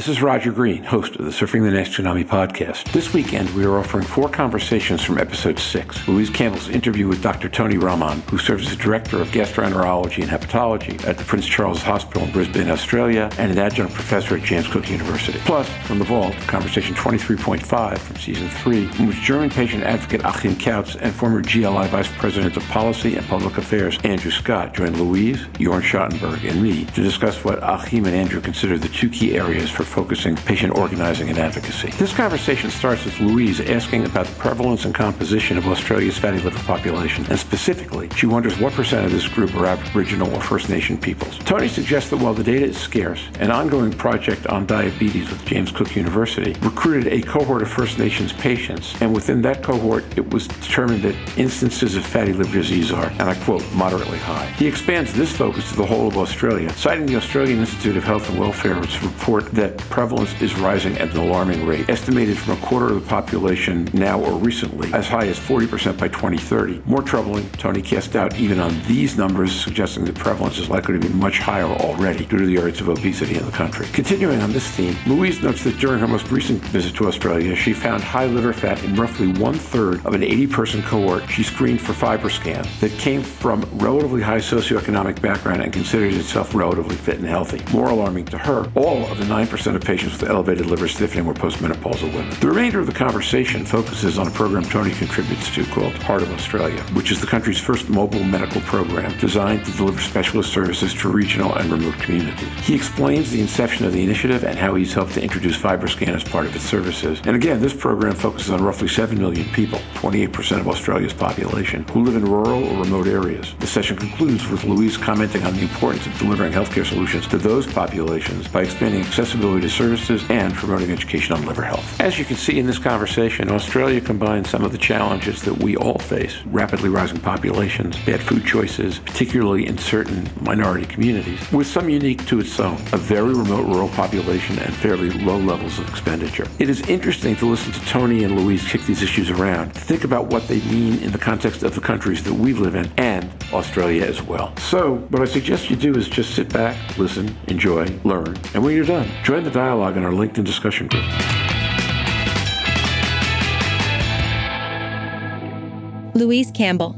[0.00, 2.90] this is Roger Green, host of the Surfing the NASH Tsunami podcast.
[2.90, 6.08] This weekend, we are offering four conversations from episode six.
[6.08, 7.50] Louise Campbell's interview with Dr.
[7.50, 12.22] Tony Rahman, who serves as director of gastroenterology and hepatology at the Prince Charles Hospital
[12.22, 15.38] in Brisbane, Australia, and an adjunct professor at James Cook University.
[15.40, 20.54] Plus, from the vault, conversation 23.5 from season three, in which German patient advocate Achim
[20.54, 25.42] Kautz and former GLI Vice President of Policy and Public Affairs Andrew Scott joined Louise,
[25.58, 29.68] Jorn Schattenberg, and me to discuss what Achim and Andrew consider the two key areas
[29.68, 31.90] for focusing patient organizing and advocacy.
[31.98, 36.58] This conversation starts with Louise asking about the prevalence and composition of Australia's fatty liver
[36.60, 40.96] population, and specifically, she wonders what percent of this group are Aboriginal or First Nation
[40.96, 41.38] peoples.
[41.38, 45.72] Tony suggests that while the data is scarce, an ongoing project on diabetes with James
[45.72, 50.46] Cook University recruited a cohort of First Nations patients, and within that cohort, it was
[50.46, 54.46] determined that instances of fatty liver disease are, and I quote, moderately high.
[54.52, 58.28] He expands this focus to the whole of Australia, citing the Australian Institute of Health
[58.28, 62.86] and Welfare's report that prevalence is rising at an alarming rate, estimated from a quarter
[62.86, 66.82] of the population now or recently, as high as 40% by 2030.
[66.86, 71.00] More troubling, Tony cast doubt even on these numbers, suggesting that prevalence is likely to
[71.00, 73.86] be much higher already due to the rates of obesity in the country.
[73.92, 77.72] Continuing on this theme, Louise notes that during her most recent visit to Australia, she
[77.72, 81.80] found high liver fat in roughly one third of an 80 person cohort she screened
[81.80, 87.26] for FibroScan that came from relatively high socioeconomic background and considered itself relatively fit and
[87.26, 87.60] healthy.
[87.72, 91.34] More alarming to her, all of the 9% of patients with elevated liver stiffening were
[91.34, 92.34] postmenopausal women.
[92.40, 96.32] The remainder of the conversation focuses on a program Tony contributes to called Heart of
[96.32, 101.08] Australia, which is the country's first mobile medical program designed to deliver specialist services to
[101.08, 102.48] regional and remote communities.
[102.64, 106.24] He explains the inception of the initiative and how he's helped to introduce FibroScan as
[106.24, 107.20] part of its services.
[107.24, 112.04] And again, this program focuses on roughly 7 million people, 28% of Australia's population, who
[112.04, 113.54] live in rural or remote areas.
[113.58, 117.70] The session concludes with Louise commenting on the importance of delivering healthcare solutions to those
[117.70, 121.98] populations by expanding accessibility to services and promoting education on liver health.
[122.00, 125.76] As you can see in this conversation, Australia combines some of the challenges that we
[125.76, 131.88] all face rapidly rising populations, bad food choices, particularly in certain minority communities, with some
[131.88, 136.46] unique to its own, a very remote rural population and fairly low levels of expenditure.
[136.58, 140.26] It is interesting to listen to Tony and Louise kick these issues around, think about
[140.26, 144.04] what they mean in the context of the countries that we live in and Australia
[144.04, 144.54] as well.
[144.58, 148.74] So, what I suggest you do is just sit back, listen, enjoy, learn, and when
[148.74, 151.04] you're done, join the dialogue in our LinkedIn discussion group.
[156.14, 156.96] Louise Campbell.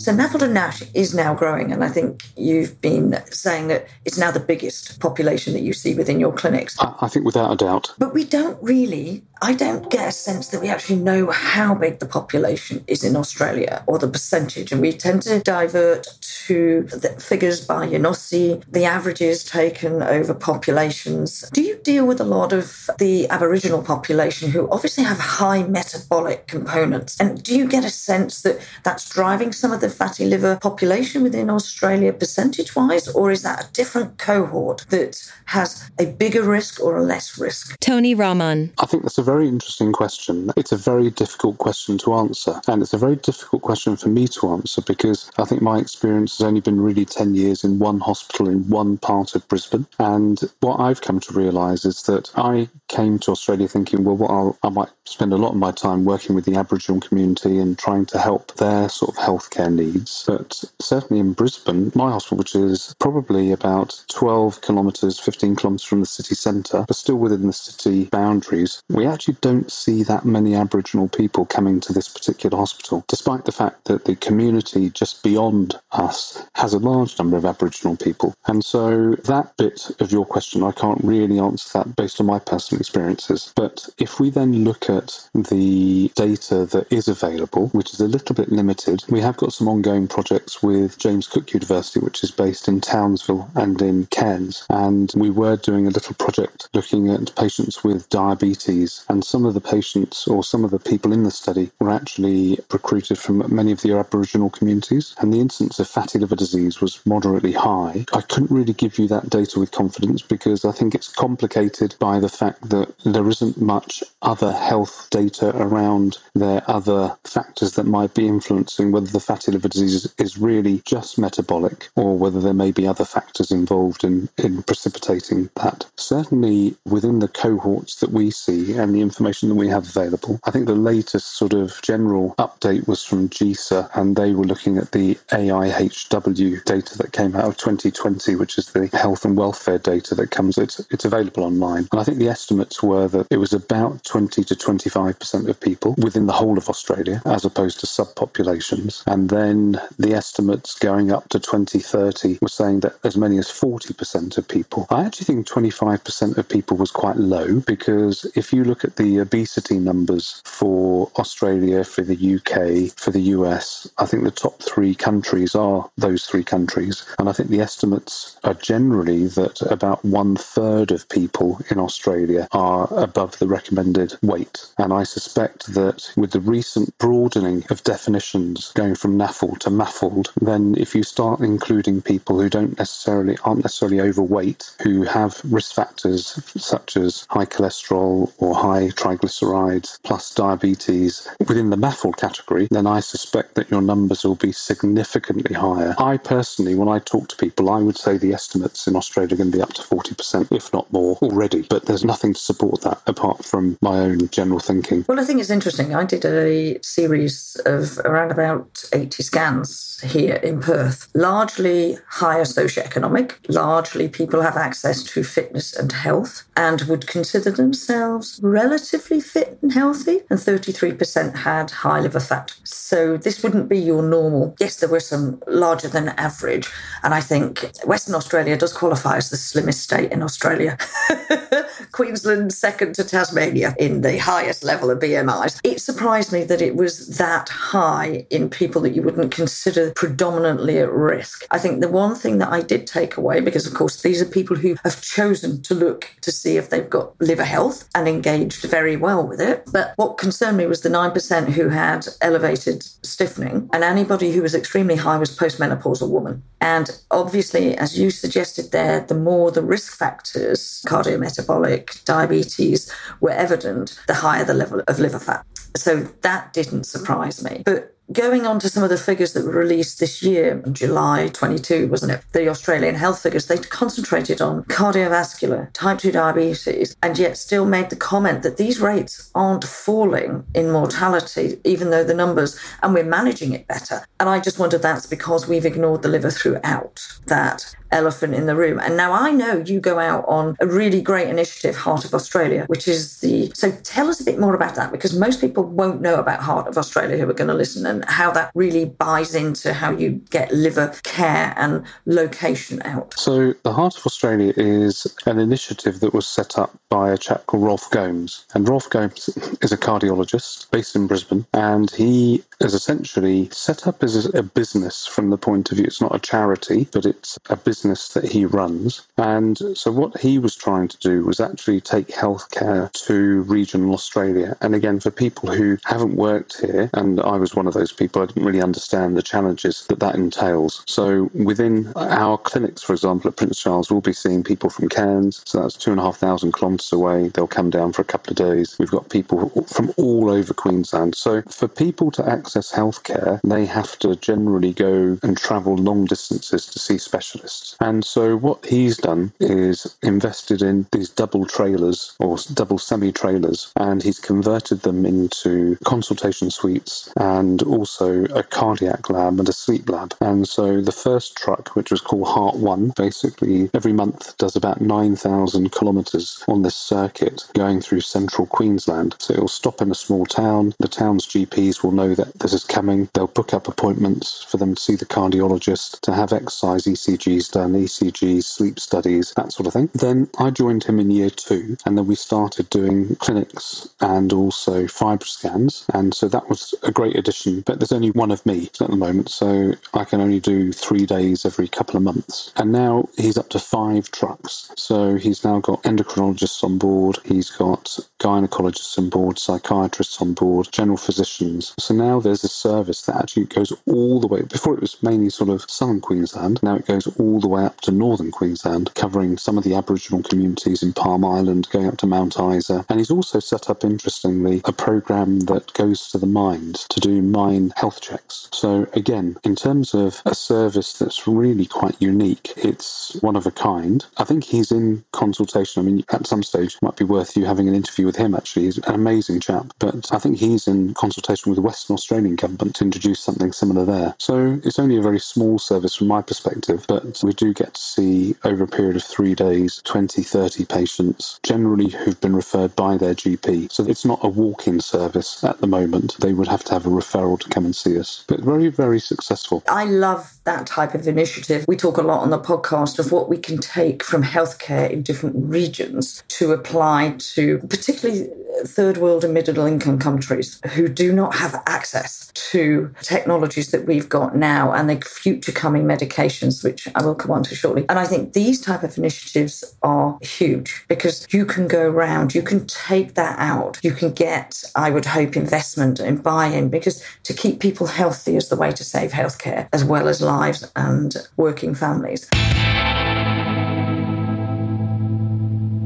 [0.00, 4.30] So NAFLD NASH is now growing, and I think you've been saying that it's now
[4.30, 6.74] the biggest population that you see within your clinics.
[6.80, 7.92] I think without a doubt.
[7.98, 11.98] But we don't really, I don't get a sense that we actually know how big
[11.98, 16.06] the population is in Australia or the percentage, and we tend to divert
[16.46, 21.44] to the figures by Younossi, the averages taken over populations.
[21.52, 26.46] Do you deal with a lot of the Aboriginal population who obviously have high metabolic
[26.46, 27.20] components?
[27.20, 31.22] And do you get a sense that that's driving some of the fatty liver population
[31.22, 36.80] within Australia percentage wise, or is that a different cohort that has a bigger risk
[36.80, 37.78] or a less risk?
[37.80, 38.72] Tony Rahman.
[38.78, 40.50] I think that's a very interesting question.
[40.56, 44.28] It's a very difficult question to answer, and it's a very difficult question for me
[44.28, 48.00] to answer because I think my experience has only been really 10 years in one
[48.00, 49.86] hospital in one part of Brisbane.
[49.98, 54.30] And what I've come to realise is that I came to Australia thinking, well, what
[54.30, 57.78] I'll, I might spend a lot of my time working with the Aboriginal community and
[57.78, 60.24] trying to help their sort of healthcare needs.
[60.26, 66.00] But certainly in Brisbane, my hospital, which is probably about 12 kilometres, 15 kilometres from
[66.00, 70.54] the city centre, but still within the city boundaries, we actually don't see that many
[70.54, 75.74] Aboriginal people coming to this particular hospital, despite the fact that the community just beyond
[75.92, 78.34] us has a large number of Aboriginal people.
[78.46, 82.38] And so that bit of your question, I can't really answer that based on my
[82.38, 83.52] personal experiences.
[83.56, 88.34] But if we then look at the data that is available, which is a little
[88.34, 92.68] bit limited, we have got some ongoing projects with James Cook University, which is based
[92.68, 94.66] in Townsville and in Cairns.
[94.70, 99.04] And we were doing a little project looking at patients with diabetes.
[99.08, 102.58] And some of the patients or some of the people in the study were actually
[102.72, 105.14] recruited from many of the Aboriginal communities.
[105.20, 108.04] And the incidence of fatty liver disease was moderately high.
[108.12, 112.20] I couldn't really give you that data with confidence because I think it's complicated by
[112.20, 118.14] the fact that there isn't much other health data around their other factors that might
[118.14, 122.70] be influencing whether the fatty liver disease is really just metabolic or whether there may
[122.70, 125.86] be other factors involved in, in precipitating that.
[125.96, 130.50] Certainly within the cohorts that we see and the information that we have available, I
[130.50, 134.92] think the latest sort of general update was from GESA and they were looking at
[134.92, 140.14] the AIHW data that came out of 2020, which is the health and welfare data
[140.14, 141.88] that comes, it's, it's available online.
[141.92, 145.94] And I think the estimates were that it was about 20 to 25% of people
[145.98, 149.02] within the whole of Australia as opposed to subpopulations.
[149.06, 149.49] And then
[149.98, 154.86] the estimates going up to 2030 were saying that as many as 40% of people.
[154.90, 159.18] I actually think 25% of people was quite low because if you look at the
[159.18, 164.94] obesity numbers for Australia, for the UK, for the US, I think the top three
[164.94, 167.04] countries are those three countries.
[167.18, 172.48] And I think the estimates are generally that about one third of people in Australia
[172.52, 174.66] are above the recommended weight.
[174.78, 180.74] And I suspect that with the recent broadening of definitions going from To MAFLD, then
[180.76, 186.38] if you start including people who don't necessarily aren't necessarily overweight, who have risk factors
[186.58, 193.00] such as high cholesterol or high triglycerides plus diabetes within the MAFLD category, then I
[193.00, 195.94] suspect that your numbers will be significantly higher.
[195.98, 199.38] I personally, when I talk to people, I would say the estimates in Australia are
[199.38, 201.62] going to be up to 40%, if not more, already.
[201.62, 205.06] But there's nothing to support that apart from my own general thinking.
[205.08, 205.94] Well, I think it's interesting.
[205.94, 213.36] I did a series of around about 80 scans here in Perth, largely higher socioeconomic,
[213.48, 219.72] largely people have access to fitness and health and would consider themselves relatively fit and
[219.72, 222.56] healthy, and 33% had high liver fat.
[222.64, 224.56] So this wouldn't be your normal.
[224.58, 226.68] Yes, there were some larger than average,
[227.04, 230.76] and I think Western Australia does qualify as the slimmest state in Australia.
[231.92, 235.60] Queensland second to Tasmania in the highest level of BMIs.
[235.62, 240.78] It surprised me that it was that high in people that you wouldn't consider predominantly
[240.78, 241.44] at risk.
[241.50, 244.26] I think the one thing that I did take away, because of course these are
[244.26, 248.64] people who have chosen to look to see if they've got liver health and engaged
[248.64, 249.68] very well with it.
[249.70, 254.54] But what concerned me was the 9% who had elevated stiffening, and anybody who was
[254.54, 256.42] extremely high was postmenopausal woman.
[256.62, 262.90] And obviously, as you suggested there, the more the risk factors, cardiometabolic, diabetes,
[263.20, 265.44] were evident, the higher the level of liver fat.
[265.76, 267.62] So that didn't surprise me.
[267.64, 271.88] But going on to some of the figures that were released this year, July 22,
[271.88, 272.22] wasn't it?
[272.32, 277.90] The Australian health figures, they concentrated on cardiovascular, type 2 diabetes, and yet still made
[277.90, 283.04] the comment that these rates aren't falling in mortality, even though the numbers, and we're
[283.04, 284.04] managing it better.
[284.18, 288.56] And I just wonder that's because we've ignored the liver throughout that elephant in the
[288.56, 288.78] room.
[288.78, 292.64] And now I know you go out on a really great initiative, Heart of Australia,
[292.68, 293.50] which is the.
[293.54, 296.68] So tell us a bit more about that because most people won't know about Heart
[296.68, 300.22] of Australia who are going to listen and how that really buys into how you
[300.30, 303.18] get liver care and location out.
[303.18, 307.46] So the Heart of Australia is an initiative that was set up by a chap
[307.46, 308.44] called Rolf Gomes.
[308.54, 309.28] And Rolf Gomes
[309.62, 315.06] is a cardiologist based in Brisbane and he is essentially set up as a business
[315.06, 318.44] from the point of view, it's not a charity, but it's a business that he
[318.44, 319.02] runs.
[319.18, 324.56] And so what he was trying to do was actually take healthcare to regional Australia.
[324.60, 328.22] And again, for people who haven't worked here, and I was one of those people,
[328.22, 330.82] I didn't really understand the challenges that that entails.
[330.86, 335.42] So within our clinics, for example, at Prince Charles, we'll be seeing people from Cairns,
[335.46, 337.28] so that's two and a half thousand kilometres away.
[337.28, 338.76] They'll come down for a couple of days.
[338.78, 341.14] We've got people from all over Queensland.
[341.14, 346.66] So for people to access healthcare, they have to generally go and travel long distances
[346.66, 347.69] to see specialists.
[347.80, 353.72] And so what he's done is invested in these double trailers or double semi trailers,
[353.76, 359.88] and he's converted them into consultation suites and also a cardiac lab and a sleep
[359.88, 360.14] lab.
[360.20, 364.80] And so the first truck, which was called Heart One, basically every month does about
[364.80, 369.16] 9,000 kilometres on this circuit going through central Queensland.
[369.18, 370.74] So it'll stop in a small town.
[370.78, 373.08] The town's GPs will know that this is coming.
[373.14, 377.59] They'll book up appointments for them to see the cardiologist, to have exercise ECGs done,
[377.68, 379.90] ECGs, sleep studies, that sort of thing.
[379.94, 384.84] Then I joined him in year two, and then we started doing clinics and also
[384.84, 385.84] FibroScans.
[385.94, 387.62] And so that was a great addition.
[387.62, 391.06] But there's only one of me at the moment, so I can only do three
[391.06, 392.52] days every couple of months.
[392.56, 394.70] And now he's up to five trucks.
[394.76, 400.68] So he's now got endocrinologists on board, he's got gynecologists on board, psychiatrists on board,
[400.72, 401.74] general physicians.
[401.78, 405.30] So now there's a service that actually goes all the way, before it was mainly
[405.30, 409.36] sort of southern Queensland, now it goes all the way up to northern Queensland, covering
[409.36, 412.84] some of the Aboriginal communities in Palm Island, going up to Mount Isa.
[412.88, 417.22] And he's also set up, interestingly, a program that goes to the mines to do
[417.22, 418.48] mine health checks.
[418.52, 423.50] So, again, in terms of a service that's really quite unique, it's one of a
[423.50, 424.04] kind.
[424.16, 425.82] I think he's in consultation.
[425.82, 428.34] I mean, at some stage, it might be worth you having an interview with him,
[428.34, 428.64] actually.
[428.64, 429.72] He's an amazing chap.
[429.78, 433.84] But I think he's in consultation with the Western Australian government to introduce something similar
[433.84, 434.14] there.
[434.18, 437.80] So, it's only a very small service from my perspective, but we do get to
[437.80, 442.98] see over a period of three days 20, 30 patients, generally who've been referred by
[442.98, 443.72] their GP.
[443.72, 446.18] So it's not a walk in service at the moment.
[446.20, 448.24] They would have to have a referral to come and see us.
[448.28, 449.62] But very, very successful.
[449.68, 451.64] I love that type of initiative.
[451.66, 455.02] We talk a lot on the podcast of what we can take from healthcare in
[455.02, 458.28] different regions to apply to particularly
[458.66, 464.08] third world and middle income countries who do not have access to technologies that we've
[464.08, 467.84] got now and the future coming medications, which I will come on to shortly.
[467.88, 472.42] And I think these type of initiatives are huge because you can go around, you
[472.42, 477.34] can take that out, you can get, I would hope, investment and buy-in because to
[477.34, 481.74] keep people healthy is the way to save healthcare as well as lives and working
[481.74, 482.28] families.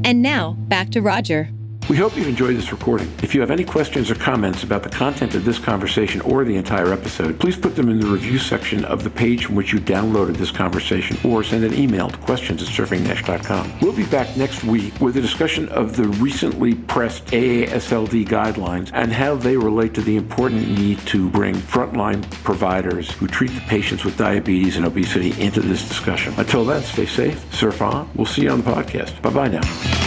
[0.03, 1.49] And now, back to Roger.
[1.87, 3.13] We hope you've enjoyed this recording.
[3.21, 6.55] If you have any questions or comments about the content of this conversation or the
[6.55, 9.77] entire episode, please put them in the review section of the page from which you
[9.79, 13.71] downloaded this conversation or send an email to questions at surfingnash.com.
[13.81, 19.13] We'll be back next week with a discussion of the recently pressed AASLD guidelines and
[19.13, 24.03] how they relate to the important need to bring frontline providers who treat the patients
[24.03, 26.33] with diabetes and obesity into this discussion.
[26.37, 28.09] Until then, stay safe, surf on.
[28.15, 29.21] We'll see you on the podcast.
[29.21, 30.04] Bye bye now.